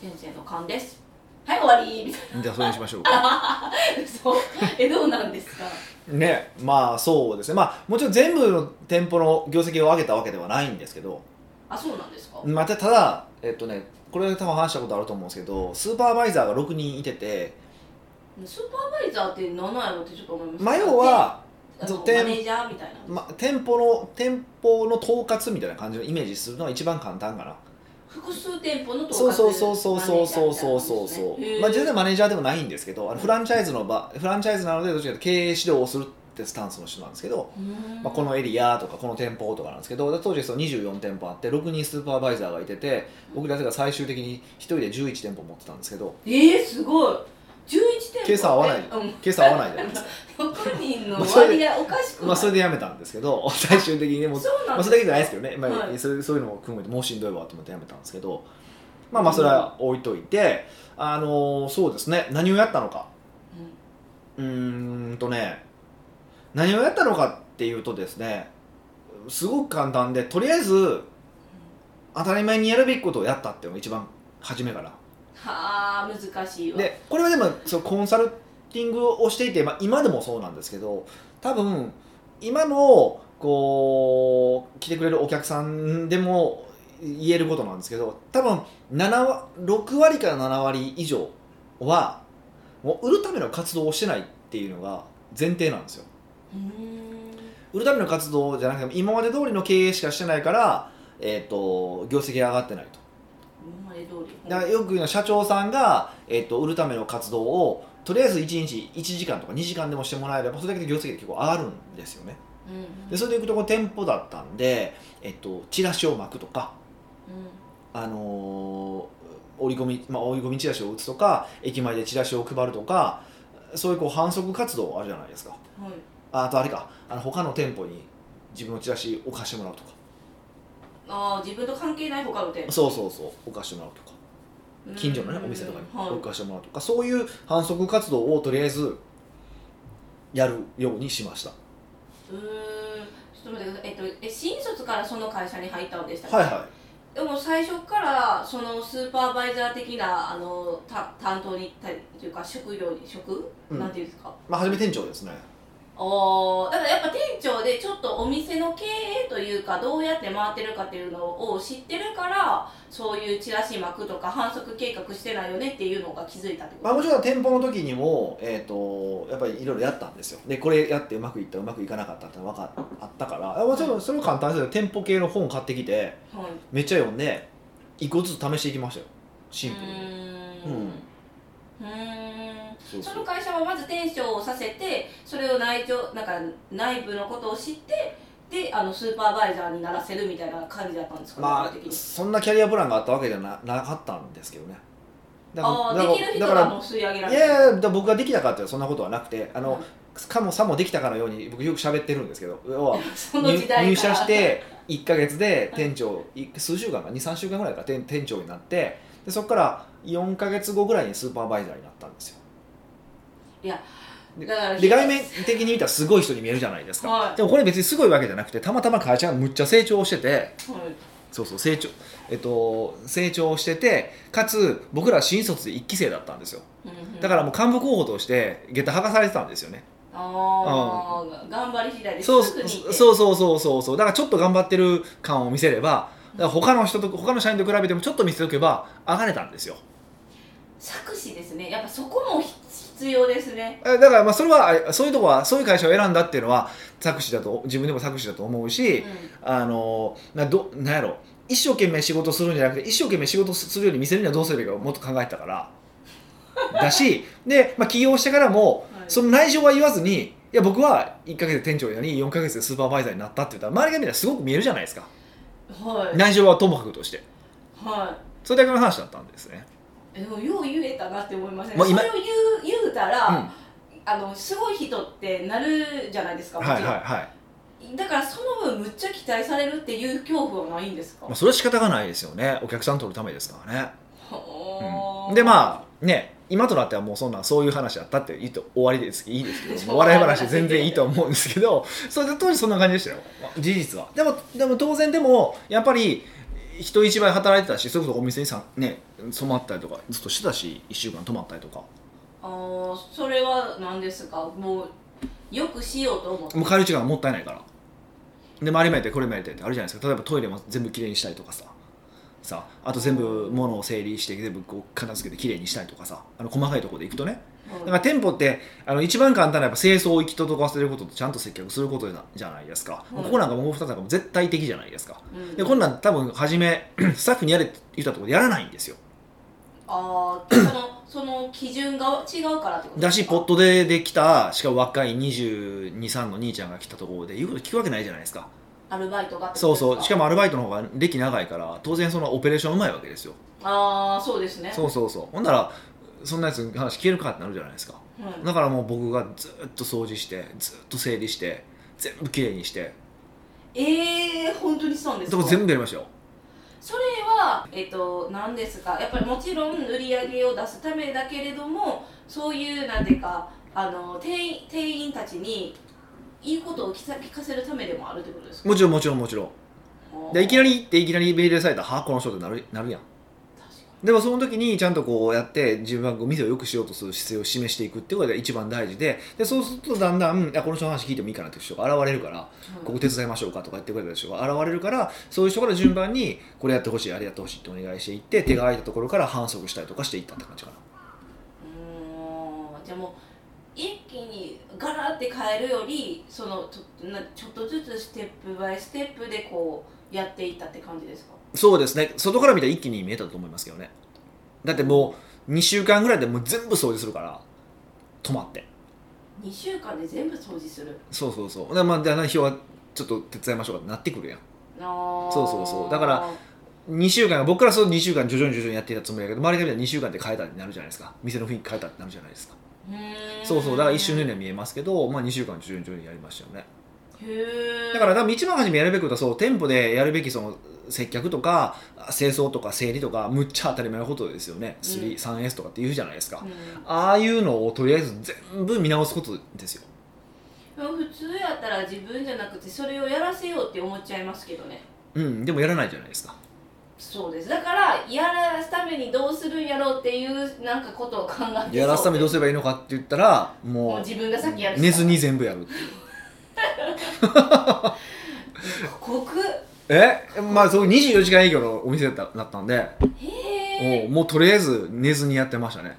[0.00, 1.02] 天性の勘です。
[1.46, 2.04] はい終わり。
[2.04, 3.02] みたいじゃあそれにしましょう。
[3.02, 3.72] かな
[4.06, 4.36] そう
[4.78, 5.64] えどうなんですか？
[6.08, 7.54] ねまあそうですね。
[7.54, 11.20] まあもちろん全部の店舗の業績を上げたわけではないんですけど。
[11.68, 12.40] あそうなんですか？
[12.44, 17.52] またただえっとねこれ多分話したことあると思うんですけどスーパーバイザーが6人いてて。
[18.44, 21.40] スーパーバイザーって何なんやろってちょっと思いますまあ要は
[21.80, 23.14] 店マネージャーみたいな。
[23.14, 27.54] ま、店舗の店舗の統括みたいな感じのイメージするのが一番簡単かな
[28.20, 31.08] 複数店舗の統括そうそうそうそうそうそうそうそう。
[31.08, 37.50] そう、まあ、実際はマネージャーでもないんですけどあのフランチャイズの場フランチャイズなのでどちらかというと経営指導をするってスタンスの人なんですけど、
[38.02, 47.16] まあ、このエリアとかこの店舗とかなんですけど当時その24店舗あって6人スーパーバイザーがいてて僕らが最終的に1人で11店舗持ってたんですけどえー、すごい。
[47.16, 47.37] 11店舗
[48.28, 49.72] 計算合わないえうん計算合わない。
[49.72, 50.08] じゃないですか
[50.38, 54.88] 6人のまあそれで割合おかしくまあそれでやめたんですけど 最終的にねもうまあ、そうなんです。
[54.90, 55.98] それだけじゃないですけどね、まあはい。
[55.98, 58.44] そういうそういうのを組むともうしんどいわと思ってやめたんですけど
[59.10, 60.66] まあまあそれは置いといて、
[60.96, 62.28] あのーそうですね。
[62.30, 63.06] 何をやったのか。
[64.36, 65.64] うーんとね
[66.54, 68.48] 何をやったのかっていうとですね
[69.28, 71.02] すごく簡単でとりあえず
[72.14, 74.06] 当たり前にやるべきことをやったっていうのが一番
[74.40, 74.92] 初めから
[75.44, 76.78] はあ難しいわ。
[76.78, 78.28] でこれはでもそうコンサル
[78.72, 81.06] ティングをしていて、まあ、今でもそうなんですけど
[81.40, 81.92] 多分
[82.40, 86.66] 今のこう来てくれるお客さんでも
[87.00, 88.60] 言えることなんですけど多分
[88.92, 91.30] 7割6割から7割以上
[91.78, 92.22] は
[92.82, 95.04] もう売るための活動をしてないっていうのが
[95.38, 96.04] 前提なんですよ。
[97.72, 102.98] 売るための活動じゃなくて今まで通りの経営しかしてないから、えー、と業績が上がってないと
[103.68, 112.36] 今まで通りだからよく言うのは社長さんが、えっと売るための活動をとりあえず1日1時間とか2時間でもしてもらえればそれだけで業績が結構上がるんですよね。
[112.68, 113.10] うん。
[113.10, 116.72] でそれでいくとこう店舗だったんで、えっとチラシを巻くとか、
[117.94, 118.00] うん。
[118.00, 119.18] あのー
[119.58, 123.22] 折り込み、まあ、折り込みチラシを打つとか駅前でチラシを配るとか
[123.74, 125.50] そういうこう反則活動あるじゃないですか。
[125.50, 125.58] はい。
[126.30, 128.04] ああとあれかあの他の店舗に
[128.52, 129.90] 自分のチラシを貸してもらうとか
[131.08, 132.64] ああ自分と関係ない他の店。
[132.66, 134.16] 舗そうそうそうお貸してもらうとか。
[134.96, 135.98] 近所のねうんお店とかに。
[135.98, 136.10] はい。
[136.10, 136.80] 置かしてもらうとか。
[136.80, 138.96] そういう反則活動をとりあえず
[140.32, 141.50] やるようにしました。
[141.50, 142.40] うーん。
[142.40, 143.90] ちょっと待ってください。
[143.90, 146.36] えっとえ新卒からその会社に入ったんでしたっけ？
[146.36, 146.66] はいは
[147.14, 153.78] でも最初からそのスーパーバイザー的なあのた担当にたというか職業に職、うん。
[153.78, 154.28] なんていうんですか？
[154.28, 155.32] いまあ初め店長ですね
[156.00, 161.18] おーだからやっぱ店長でちょっとお店の経営というかどうやって回ってるかっていうの
[161.52, 166.84] を知ってるからそういうチラシ巻くとか反則計画してないよねっていうのが気づいたってこと。
[166.84, 170.40] まあもちろん店舗の時にもえっ、とやっぱりいろいろやったんですよ。
[170.46, 173.66] でこれやってうまくいったうまくいかなかったって分かあったから。
[173.66, 174.68] もちろんそれも簡単ですよ。
[174.68, 176.46] 店舗系の本買ってきてはい。
[176.70, 177.48] めっちゃ読んで
[177.98, 179.06] 一個ずつ試していきましたよ。
[179.50, 179.92] シンプルに。
[179.92, 181.08] うーん。
[181.80, 182.47] うん
[183.02, 186.32] その会社はまず店長をさせてそれを内調なんか
[186.70, 188.16] 内部のことを知って
[188.50, 194.76] であのスーパーバイザーにならせるみたいな感じだったんですかまあそんなキャリアプランがあったわけじゃななかったんですけどね。
[195.54, 199.84] だからできる人だからはもう吸い上げられるいやいや僕ができたかっていうとそんなことはなくてあの、うん
[200.26, 202.98] かもさもできたかのように僕よく喋ってるんですけど要は
[203.32, 212.37] 入社して1か月で店長い数週間か23週間ぐらいか店店長になってでそこから4か月後ぐらいにスーパーバイザーになったんですよ
[213.62, 213.76] だ
[214.46, 217.36] からで外面的に見たらすごい人に見えるじゃないですか、はい。
[217.36, 220.54] でもこれ別にすごいわけじゃなくてたまたま会社がむっちゃ成長しててはい。
[221.32, 221.88] そうそう成長
[222.30, 226.62] えっと成長しててかつ僕らは新卒で1期生だったんですよ。
[227.20, 229.82] だからもう幹部候補として下駄履かされてたんですよね。
[230.14, 233.96] ああ、頑張り次第でそそうそうそうそうそう。
[233.96, 239.76] だからちょっと頑張ってる感を見せれば他の人と他の社員と比べてもちょっと見せておけば上がれたんですよ。
[240.78, 241.70] 作詞ですね。
[241.70, 242.42] やっぱそこも
[242.98, 243.80] 必要ですね。
[243.84, 249.04] えだからまあそれはあそういうとこはそういう会社を選んだっていうのは作詞だと自分でも作詞だと思うし、う
[249.42, 251.16] あのなどなんやろ。
[251.48, 255.70] 一生懸命仕事するんじゃなくて一生懸命仕事するように見せるにはどうすればいいかをもっと考えてたから。
[256.74, 259.04] だしで、まあ、起業してからもはい。
[259.06, 265.02] その内情は言わずにいや僕は1か月で店長になり4か月でスーパーバイザーになったって言ったら周りが見たらすごく見えるじゃないですか。
[265.02, 266.16] んはい。
[266.16, 267.22] 内情はともかくとして。
[267.76, 269.66] はそれだけの話だったんですね。
[269.72, 269.77] い
[270.22, 272.02] でもよう言えたなって思いません、それを言う
[272.64, 273.50] 言うたら、うん。
[274.08, 277.00] あのすごい人ってなるじゃないですかもちろん、はいはい。
[277.02, 277.28] は
[277.92, 282.58] い、だからその分むっちゃ期待されるっていう恐怖はないんですか、まあ、それは仕方がないですよね。
[282.62, 283.90] お客さん取るためですからね。
[284.30, 285.34] はあ。
[285.34, 289.96] でまあね今となってはもうそんなそういう話だったっていいと終わりですいいですけど。
[289.98, 293.16] 笑い話で全然いいと思うんですけどそれで当時そんな感じでしたよ。
[293.42, 294.08] まあ事実は。
[294.14, 296.24] でもでも当然でもやっぱり
[296.80, 301.82] 人一倍働いてたしそれこそお店にさね染まったりとかずっとしてたし1週間泊まったりとか。
[302.42, 304.36] あーそれは何ですか？
[304.56, 304.88] もう
[305.50, 306.56] よくしようと思って。
[306.56, 307.62] もう帰る時間がもったいないから。
[308.60, 310.06] で周りもやってこれもやってってあるじゃないですか。
[310.08, 311.64] 例えばトイレも全部きれいにしたりとかさ。
[312.42, 316.22] さあと全部物を整理して全部こう片付けてきれいにしたりとかさ。
[316.38, 317.40] あの細かいところで行くとね
[317.72, 317.78] うん。
[317.80, 325.20] だから店舗ってあの一番簡単なやっぱ清掃を行き届かせることとちゃんと接客することじゃないですか、はいここなんかもう2つなんかも絶対的じゃないですか。
[325.34, 325.56] うん。
[325.56, 328.96] でこんなん多分初め スタッフにやれって言ったところでやらないんですよ。
[329.86, 338.48] ああそのその基準が違うからってことだしポットでできたしかも若い223の兄ちゃんが来たところで言うこと聞くわけないじゃないですか。
[338.90, 340.02] アルバイトがそうそう。
[340.02, 343.34] しかもアルバイトの方が歴長いから当然そのオペレーションうまいわけですよ。
[343.62, 344.72] ああそうですね。
[344.74, 345.26] そうそうそう。
[345.32, 345.70] ほんなら
[346.24, 347.94] そんなやつの話聞けるかってなるじゃないですか。
[347.94, 351.64] うんだからもう僕がずっと掃除してずっと整理して
[351.98, 352.92] 全部きれいにして。
[353.74, 355.42] ええー、本当にそうなんですか？
[355.44, 356.06] 全部やりましたよ。
[356.80, 358.98] それは、えっと、何ですか？
[359.00, 365.76] やっぱりもちろん売り上げを出すためだけれどもそういうなんていうかあの店員店員たちに
[366.42, 368.68] いいことを聞かせるためでもあるってことですか？
[368.68, 370.32] もちろんもちろんもちろん。
[370.32, 373.00] でいきなり行っていきなり命令されたらはあこの人ってなるなるやん
[374.02, 390.76] でもその時にちゃんとこうやって自分は店を良くしようとする姿勢を示していくっていうことが一番大事ででそうするとだんだんあこの人の話聞いてもいいかなっていう人が現れるからにここ手伝いましょうかとか言ってくれた人が現れるからそういう人から順番にこれやってほしいあれやってほしいってお願いしていって手が空いたところから反則したりとかしていったって感じかな。
[391.66, 392.84] うーん。
[392.84, 393.10] じゃあもう
[393.74, 401.37] 一気にガラって変えるよりそのとなちょっとずつステップバイステップでこうやっていったって感じですか？
[401.54, 402.12] そうですね。
[402.16, 403.90] 外から見たら一気に見えたと思いますけどね。
[404.64, 405.14] だっても
[405.48, 407.40] う2週間ぐらいでもう全部掃除するから。
[408.22, 408.64] 止まって。
[409.42, 410.98] 2週間で全部掃除する？
[411.10, 411.74] そうそうそう。
[411.74, 412.56] でまあだんだん日は
[412.94, 414.38] ちょっと手伝いましょうかってなってくるやん。
[414.78, 415.90] そうそうそう。
[415.90, 416.30] だから
[416.90, 421.14] 2週間僕からそう2週間徐々に徐々にやっていたつもりだけど周りが見たら2週間で変えたってなるじゃないですか。
[421.22, 422.54] 店の雰囲気変えたってなるじゃないですか。
[423.44, 423.76] そうそう。
[423.76, 426.66] だから一瞬のようには見えますけど、まあ、2週間徐々に徐々にやりましたよね
[427.92, 430.56] だから多分一番初めやるべきことはそう店舗でやるべきその
[430.88, 431.76] 接客とか
[432.16, 434.90] 清掃とか整理とかむっちゃ当たり前のことですよね、うん。
[434.90, 436.50] 3- 3S とかって言うじゃないですか、うん。
[436.86, 438.16] ああいうのをとりあえず
[438.54, 439.82] 全部見直すことですよ。
[440.76, 444.80] 普通やったら自分じゃなくてそれをやらせようって思っちゃいますけどね。
[445.14, 446.34] うんでもやらないじゃないですか。
[446.96, 447.48] そうです。
[447.48, 451.34] だからやらすためにどうするんやろうっていうなんかことを考
[451.66, 455.78] えてやらすためにどうすればいいのかって言ったらもうもう自分が先やる寝ずに全部やるっていう
[459.00, 459.32] 濃く
[459.88, 460.20] え？
[460.52, 462.74] まあそう24時間営業のお店だっただったんで。
[462.74, 465.96] へえもうとりあえず寝ずにやってましたね。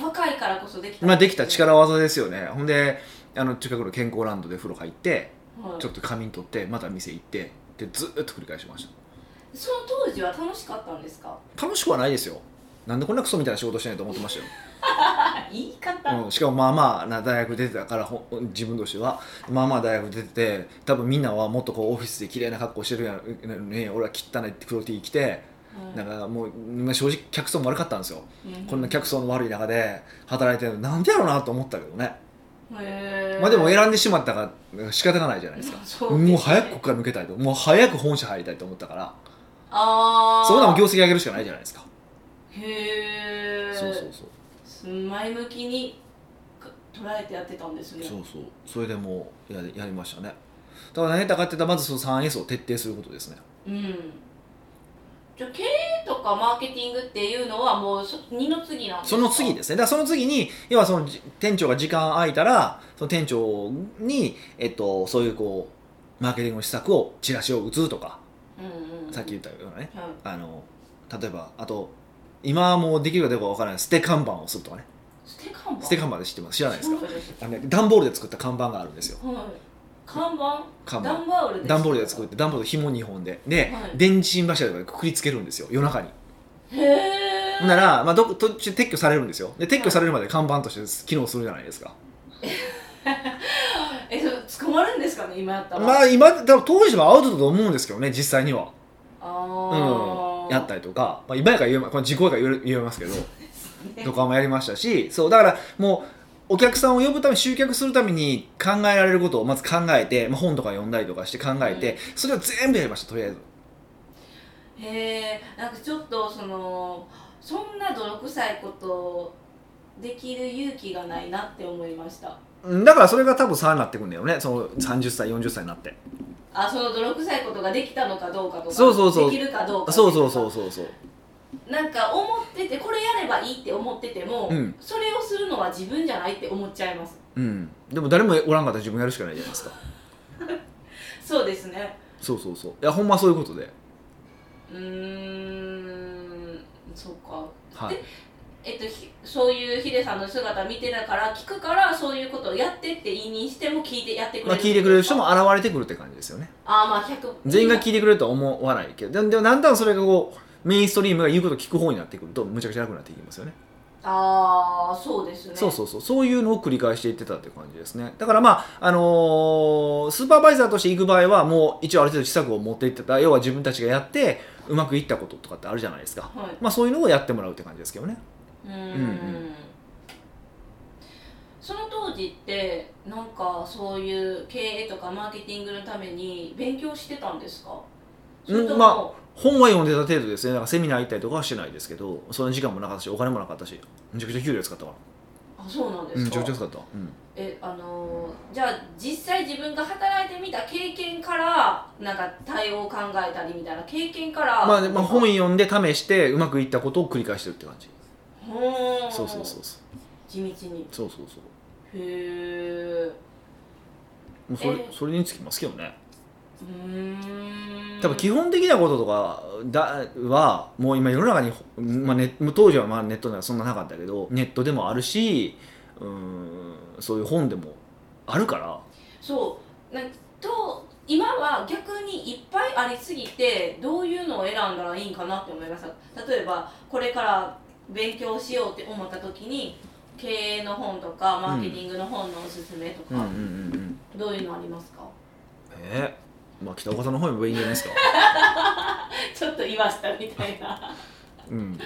[0.00, 1.06] 若いからこそできた。
[1.06, 2.46] まあできた力技ですよね。
[2.52, 2.98] ほんで
[3.34, 5.30] あの近くの健康ランドで風呂入って
[5.62, 5.80] はい。
[5.80, 8.88] ちょっと仮眠取ってまた店行ってでずーっと繰り返しまし
[9.54, 11.38] その当時は楽しかったんですか？
[11.56, 12.40] た楽しくはないですよ
[12.86, 14.46] なんでこんなクソみたいな仕事してないと思ってましたよ。
[14.80, 19.20] あ 言い方、うん、しかもまあまあな大学出てたからほ自分としては。
[19.48, 25.42] まあまあ大学出てて多分みんなはもっとこうオフィスで綺麗な格好してるやのに俺は汚いって黒 T 着て
[25.94, 25.96] うん。
[25.96, 28.22] なんかもうまあ正直客層も悪かったんですよ。
[28.44, 28.66] うん。
[28.66, 30.90] こんな客層の悪い中で働いてるの。
[30.90, 32.16] なんでやろうなと思ったけどね。
[32.72, 36.10] まあでも選んでしまったから仕方がないじゃないですか。
[36.10, 36.32] ね。
[36.32, 37.36] もう早くここから抜けたいと。
[37.36, 39.14] もう早く本社入りたいと思ったから。
[39.74, 41.82] ああそこでも業績上げるしかないじゃないですか
[42.52, 44.08] へえそうそう
[44.64, 44.92] そう。
[44.92, 45.98] 前向きに
[46.60, 48.04] か捉えてやってたんですね。
[48.04, 48.42] そうそう。
[48.66, 50.34] それでもうやりやりましたね。
[50.92, 53.36] だから何やったかって言ったらまずその 3S を徹底することですね。
[53.66, 53.82] うん。
[55.36, 59.16] じゃあ経営とかマーケティングっていうのはもうそ二の次なんですか？
[59.16, 59.76] その次ですね。
[59.76, 65.68] だからその次に要はそのじ店長が時間空いたらその店長に、えっと、そういうこ
[66.20, 68.18] うマーケティングの施策をチラシを打つとか。
[68.58, 69.12] うんうん。
[69.12, 69.90] さっき言ったようなね。
[69.94, 70.04] はい。
[70.24, 70.62] あの
[71.18, 71.88] 例えばあと
[72.42, 73.78] 今はもうできるかどうかわからない。
[73.78, 74.84] 捨て看板をするとかね。
[75.24, 75.82] ステ看板？
[75.84, 76.56] 捨て看板で知ってます。
[76.56, 76.96] 知らないですか？
[77.42, 79.18] あのね段ボールで作った看板があるんですよ。
[79.22, 79.36] はい。
[80.06, 80.64] 看板？
[80.84, 81.12] 看板。
[81.12, 83.40] 段ボールで段ボールで作って段ボール紐2本で。
[83.46, 83.96] で、はい。
[83.96, 85.68] 電信柱とかでくくりつけるんですよ。
[85.70, 86.08] 夜中に。
[86.72, 86.80] へ
[87.62, 89.52] えなら、まあ、どこ途中撤去されるんですよ。
[89.58, 91.94] で撤去されるまで看板として機能するじゃないですか。
[94.10, 94.20] え
[94.60, 95.38] 捕まるんですかね？
[95.38, 95.80] 今やったら。
[95.80, 98.68] まあ今多分当時はアウトだと思うんですけどね実際には。
[99.20, 100.21] あー
[100.52, 103.14] やったりとか、まあ、今やから言えまこれ時効やから言え言えますけど
[104.04, 111.98] とかもやりましたしそうだからもうお客さんを呼ぶため集客するために考えられることをまず考えて、まあ、本とか読んだりとかして考えて、うん。
[112.14, 113.36] それを全部やりましたとりあえず。
[114.78, 117.08] へえんかちょっとその
[117.40, 119.34] そんな泥臭いこと
[120.02, 122.36] できる勇気がないなって思いました。
[122.64, 124.38] うんだからそれが多分差になってくんだよね。
[124.38, 125.94] その30歳40歳になって
[126.54, 129.30] あその泥臭いことができたのかどうかとかそうそうそう。
[129.30, 130.86] できるかどうかそうそうそうそうそう。
[131.70, 134.74] なんか思っててこれやればいいって思ってても、うん。
[134.80, 137.18] それをするのは自分じゃないって思っちゃいます。
[137.36, 137.70] うん。
[137.90, 139.70] でも誰もおらんかったら自分やるしかないじゃないですか。
[141.24, 141.96] そうですね。
[142.20, 142.72] そうそうそう。
[142.72, 143.68] いやほんまそういうことで。
[144.72, 146.64] うーん。
[146.94, 147.86] そうか。
[147.86, 147.98] はい
[148.64, 154.48] えっと、ひそういうヒデさんの姿見てたから聞くからそういうことをやってって言いにしても聞いてやってくれる。
[154.48, 156.48] まあ、聞いてくれる人も現れてくるって感じですよね。
[156.64, 163.52] ああまあ100全員が聞いてくれるとは思わないけどででもだんだんそれがこうメインストリームが言うことを聞く方になってくるとむちゃくちゃ楽になっていきますよね。
[164.04, 165.56] ああそうですね。
[165.56, 168.14] そうそうそうそういうのを繰り返していってたって感じですね。
[168.18, 173.20] だからまああのースーパーバイザーとして行く場合はもう一応ある程度施策を持っていってた。
[173.20, 176.30] 要は自分たちがやってうまくいったこととかってあるじゃないですか。
[176.34, 176.56] はい。
[176.60, 178.16] まあそういうのをやってもらうって感じですけどね
[178.66, 179.54] うーんうん。
[181.60, 187.80] その当時ってなんかそういう経営とかマーケティングのために勉強してたんですか？
[188.48, 190.52] うんま本は読んでた程度ですね。
[190.52, 193.80] だからセミナー行ったりとかはしてないですけどその時間もなかったしお金もなかったし
[194.12, 194.96] めちゃくちゃ給料使ったから。
[195.64, 197.08] あそうなんですか、ちゃくちゃ使った、うん。
[197.36, 204.66] えあのーじゃあ実際自分が働いてみた経験からなんか対応を考えたりみたいな経験から。
[204.66, 207.88] まあねまあ、本読んで試してうまくいったことを繰り返してるって感じ
[209.10, 209.80] そうそうそうそう。
[210.28, 210.86] 地道に。
[210.90, 211.38] そうそうそう。
[211.94, 213.10] へえ
[214.48, 214.88] もうそれ,、え。
[214.90, 215.94] それにつきますけどね。
[216.62, 218.00] うーん。
[218.00, 221.52] 多分基本的なこととかだはもう今世の中に、
[222.04, 225.56] まあ、ネ当時はまあネットではそんななかったけどネットでもあるし
[226.00, 227.74] うーんそういう本でも
[228.26, 228.80] あるから。
[229.20, 229.58] そ
[229.90, 229.94] う。
[229.94, 230.10] なん
[230.40, 236.26] と今は逆にいっぱいありすぎてどういうのを選んだらいいんかなって思いました。
[236.26, 237.58] 例えばこれから
[237.90, 239.78] 勉強しようって思った時に
[240.16, 243.26] 経営の本とかマーケティングの本のおすすめとか、
[244.16, 245.00] どういうのありますか？
[245.80, 246.14] え？
[246.62, 247.94] ー、まあ北岡さんの本読めばいいんじゃないですか？
[249.34, 250.94] ちょっと言わしたみたいな。
[251.50, 251.78] うん。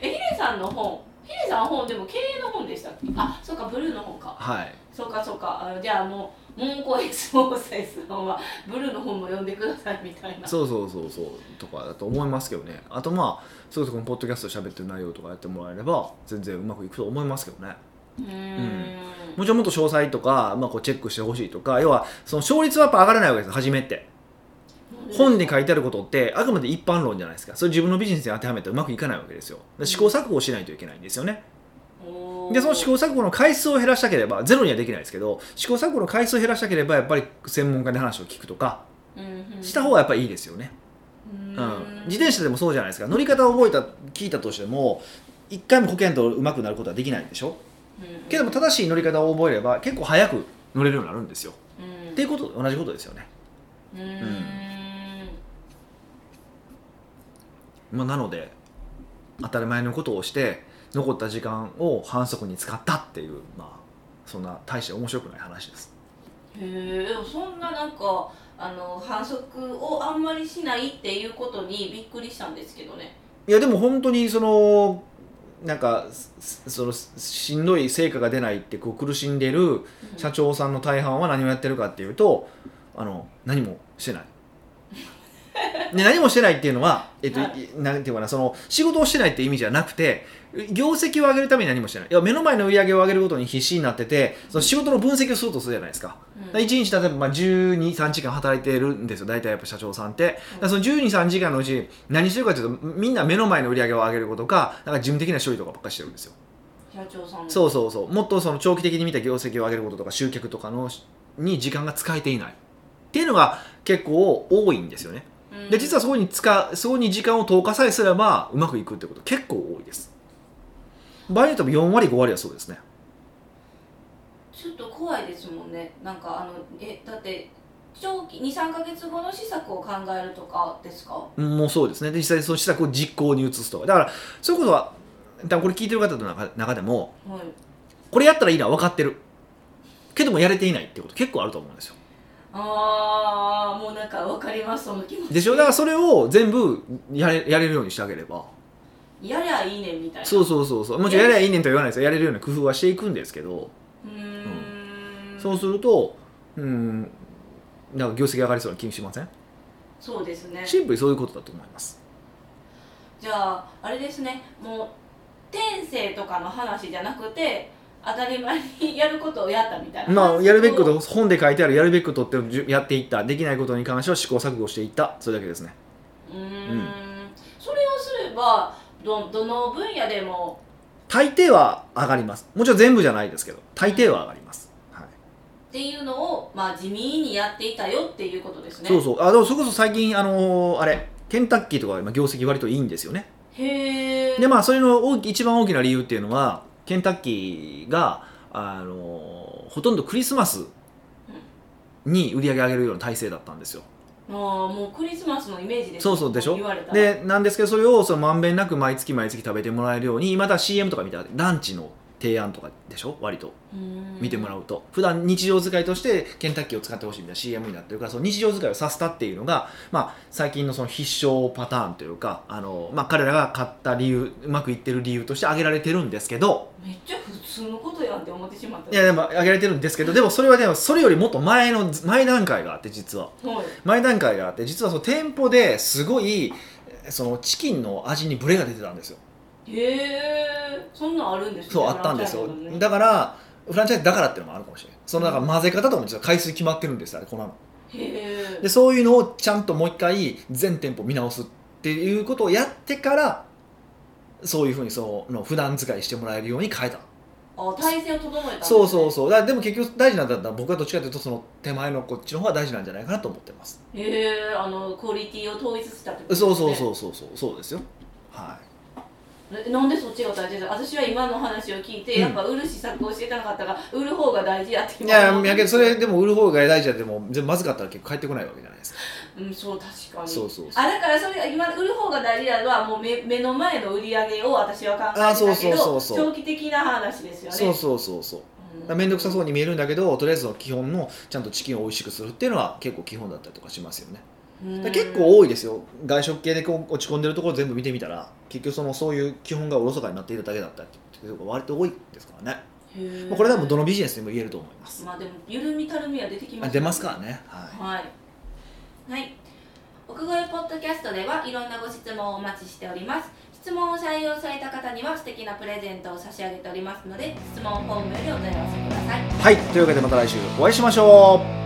[0.00, 3.08] えヒデさんの本ヒデさん本でも経営の本でしたっけ？
[3.16, 4.36] あそうかブルーの本か。
[4.38, 4.74] はい。
[4.92, 5.74] そうかそうか。
[5.76, 10.46] あじゃあもうモンコエスモーサイスさんはブルーの本も読んでくださいみたいな。
[10.46, 11.26] そうそうそうそう
[11.58, 12.80] とかだと思いますけどね。
[12.88, 13.44] あとまあ
[13.74, 17.74] そういうこのポッドキャストで喋ってる内容とかやってもらえれば全然うまくいくと思いますけどね。
[18.20, 19.36] うーん。
[19.36, 24.06] もちろんもっと詳細とか、まあ、こうチェックしてほしいとか要はその勝率はやっぱ上がらないわけです初めって
[25.12, 27.56] 本に書いてあることってあくまで一般論じゃないですか。
[27.56, 29.58] それ自分のビジネスに当てはめたらうまくいかないわけですよ。
[29.76, 31.42] で試行錯誤をしないといけないんですよね。
[32.52, 38.84] でその試行錯誤の回数を減らしたければゼロにはできないですけど試行錯誤の回数を減らしたければやっぱり専門家に話を聞くとか
[39.62, 40.70] した方がやっぱりいいですよね、
[42.06, 43.06] 自転車でもそうじゃないですか。
[43.06, 45.02] 乗り方を覚えた聞いたとしても
[45.50, 47.56] 一回もこけんとうまくなることはできないでしょ。
[48.00, 48.28] うん。
[48.28, 51.52] けども正しい乗り方を覚えれば結構早く乗れるようになるんですよ。
[51.78, 52.10] うん。
[52.10, 53.26] っていうことと同じことですよね、
[53.94, 55.28] うーん。
[57.92, 58.50] まあ、なので
[59.40, 63.68] 当たり前のことをして残った時間を反則に使ったっていうまあ
[64.26, 65.92] そんな大して面白くない話です。
[66.58, 73.16] へえそんななんかあの反則をあんまりしないっていうことにびっくりしたんですけどね。
[73.46, 75.02] いやでも本当にその
[75.62, 76.06] なんか
[76.40, 79.80] そのしんどい成果が出ないってこう苦しんでる
[80.16, 82.48] 社長さんの大半は何をやってるかっていうと
[82.96, 84.24] あの何もしてない。
[85.94, 87.80] で何もしてないっていうのは、えっと、はい。
[87.80, 90.26] なんていうかなその仕事をしてないって意味じゃなくて
[90.70, 92.08] 業績を上げるために何もしてない。
[92.10, 96.16] いや目の前の売り上げを上げることに必死になっててその仕事の分析をするとするじゃないですか、
[96.52, 96.60] うん。
[96.60, 99.26] 1日例えばまあ123時間働いてるんですよ。
[99.26, 106.32] 大体やっぱ社長さんって、その123時間のうち何してるかというとみんな目の前の売り上げを上げることかなんか事務的な処理とかばっかりしてるんですよ。
[106.92, 108.12] 社長さんそうそうそう。
[108.12, 110.88] もっとその長期的に見た業績を上げることとか集客とかの
[111.38, 112.52] に時間が使えていない。
[112.52, 112.54] っ
[113.14, 115.24] ていうのが結構多いんですよね。
[115.28, 115.33] うん
[115.70, 120.12] で実はそこに使うそこに時間を投下さえすればうまくいくってこと結構多いです。
[121.30, 122.78] 場合によっては4割5割はそうですね。
[124.52, 125.92] ちょっと怖いですもんね。
[126.02, 127.48] なんかあのえだって
[127.98, 131.24] 長期23か月後の施策を考えるとかですか？
[131.36, 132.10] うんもうそうですね。
[132.10, 133.86] で実際その施策を実行に移すとか。
[133.86, 134.10] だから
[134.42, 134.92] そういうことは
[135.48, 137.40] 多分これ聞いてる方の中中でもはい。
[138.10, 139.16] これやったらいいのは分かってる。
[140.14, 141.96] けどもやれていないってこと結構あると思うんですよ
[142.56, 145.34] ああもうなんか分かりますその気持ち。
[145.34, 145.56] でしょ？
[145.56, 148.44] だからそれを全部やれやれるようにしてあげれば。
[149.20, 150.26] やりゃいいねみたいな。
[150.26, 150.98] そうそうそうそう。
[151.00, 152.04] もちろんやればいいねんとは言わないですよ。
[152.04, 153.70] やれるような工夫はしていくんですけど。
[154.04, 155.40] うーん。
[155.40, 156.16] そうすると
[156.56, 157.10] うん
[157.92, 159.28] なんか業績上がりそうな気もしません？
[159.98, 160.62] そうですね。
[160.64, 162.00] シンプルにそういうことだと思います。
[163.20, 164.42] じゃああれですね。
[164.62, 164.88] もう
[165.50, 167.70] 転生とかの話じゃなくて
[168.06, 170.12] 当たり前にやることをやったみたいな。
[170.12, 173.24] まあやるべきことう本で書いてあるやるべきことってやっていった。
[173.24, 175.16] できないことに関しては試行錯誤していった。
[175.20, 175.74] それだけですね。
[176.32, 176.88] ーん。
[177.58, 180.60] それをすればどどの分野でも。
[181.08, 182.48] 大抵は上がります。
[182.54, 185.04] もちろん全部じゃないですけど大抵は上がります、はい。
[185.04, 185.08] っ
[185.70, 188.88] ていうのを、まあ、地味にやっていたよっていうことですね。
[188.88, 189.22] そうそう。
[189.22, 193.30] あでもそれこそ最近あのーあれケンタッキーとかは今業績割といいんですよね。
[193.52, 200.64] へえでまあそれの大き一番大きな理由っていうのはケンタッキーがあのーほとんどクリスマス
[202.06, 203.82] に売り上げ上げるような体制だったんですよ。
[204.28, 206.58] あーもうクリスマスのイメージですそうそうでしょ？
[206.92, 211.90] でなんですけどそれをそのまんべんなく毎月毎月食べてもらえるようにまた CM とか見たらランチの
[212.24, 213.18] 提案とかでしょ？
[213.20, 213.52] 割と。
[214.20, 214.84] 見てもらううと。
[214.92, 228.90] 普段日常使いとしてケンタッキーを使ってほしいみたいな CM になってるからその日常使いをさせたっていうのが、まあ、最近のその必勝パターンというかあの、まあ、彼らが買った理由うまくいってる理由として挙げられてるんですけどめっちゃ普通のことやんって思ってしまった。
[228.90, 233.30] いやでも挙げられてるんですけどでもそれはでもそれよりもっと前の前段階があって実は。
[233.42, 233.66] はい。
[233.84, 236.52] 前段階があって実はその店舗ですごい
[237.08, 239.18] そのチキンの味にブレが出てたんですよ
[239.66, 241.72] へえそんなんあるんですね。
[241.72, 242.48] そうあったんですよ。
[242.78, 243.36] だから
[243.70, 247.54] フランチャイズだからっていうのもあるかもしれないそのだから混ぜ方とも実は回数決まってるんですよあれ粉の
[247.88, 251.44] へえでそういうのをちゃんともう一回全店舗見直すっ
[251.80, 253.44] ていうことをやってから
[254.42, 256.98] そういうふうにその普段使いしてもらえるように変えた。
[257.56, 258.60] あ体制を整えたんですね。
[258.64, 259.30] そうそうそう。
[259.30, 263.80] だでも結局大事なんだったら僕はどっちかというとその手前のこっちの方が大事なんじゃないかなと思ってます。
[263.94, 266.48] へえあのクオリティを統一したってことですね。
[266.48, 267.14] そうそうそうそう。
[267.14, 267.80] そうそうですよ。
[268.32, 268.64] はい。
[268.64, 268.73] え
[269.50, 270.66] なんでそっちが大事だ？
[270.68, 272.20] 私は今の話を聞いて、うん。
[272.22, 278.98] やっぱ売る施策をしてなかったから売る方が大事やっていやいやけどそれでも売る方が大事だっても全部まずかったら結構返ってこないわけじゃないですか。
[279.38, 280.28] うんそう確かに。
[280.28, 286.26] そうそうあだからそれが今売る方が大事なのはもう目目の前の売り上げを私は考えてたあそうけどそうそうそう。
[286.28, 287.56] 長期的な話ですよね。
[287.56, 288.40] そうそうそうそう。
[288.90, 288.96] うん。
[288.98, 294.20] 面倒くさそうに見えるんだけどとりあえずその基本のちゃんとチキンを美味しくするっていうのは結構基本だったりとかしますよね
[294.64, 295.82] 結構多いですよ。
[296.06, 302.62] 外食系でこう落ち込んでるところ全部見てみたら結局そのそういう基本がおろそかになっているだけだったりっていうところが割と多いですからね、
[303.28, 305.04] まあこれでもどのビジネスにも言えると思います。
[305.04, 307.40] まあでも緩みたるみは出てきますあ出ますからね。
[307.46, 307.92] はい。
[307.92, 309.34] はい、はい、
[310.08, 313.30] 奥越ポッドキャストではいろんなご質問をお待ちしております。
[313.52, 319.22] 質問を採用された方には素敵なプレゼントを差し上げておりますので質問フォームよりお問い合わせください。
[319.30, 319.56] はい。
[319.56, 321.63] というわけでまた来週お会いしましょう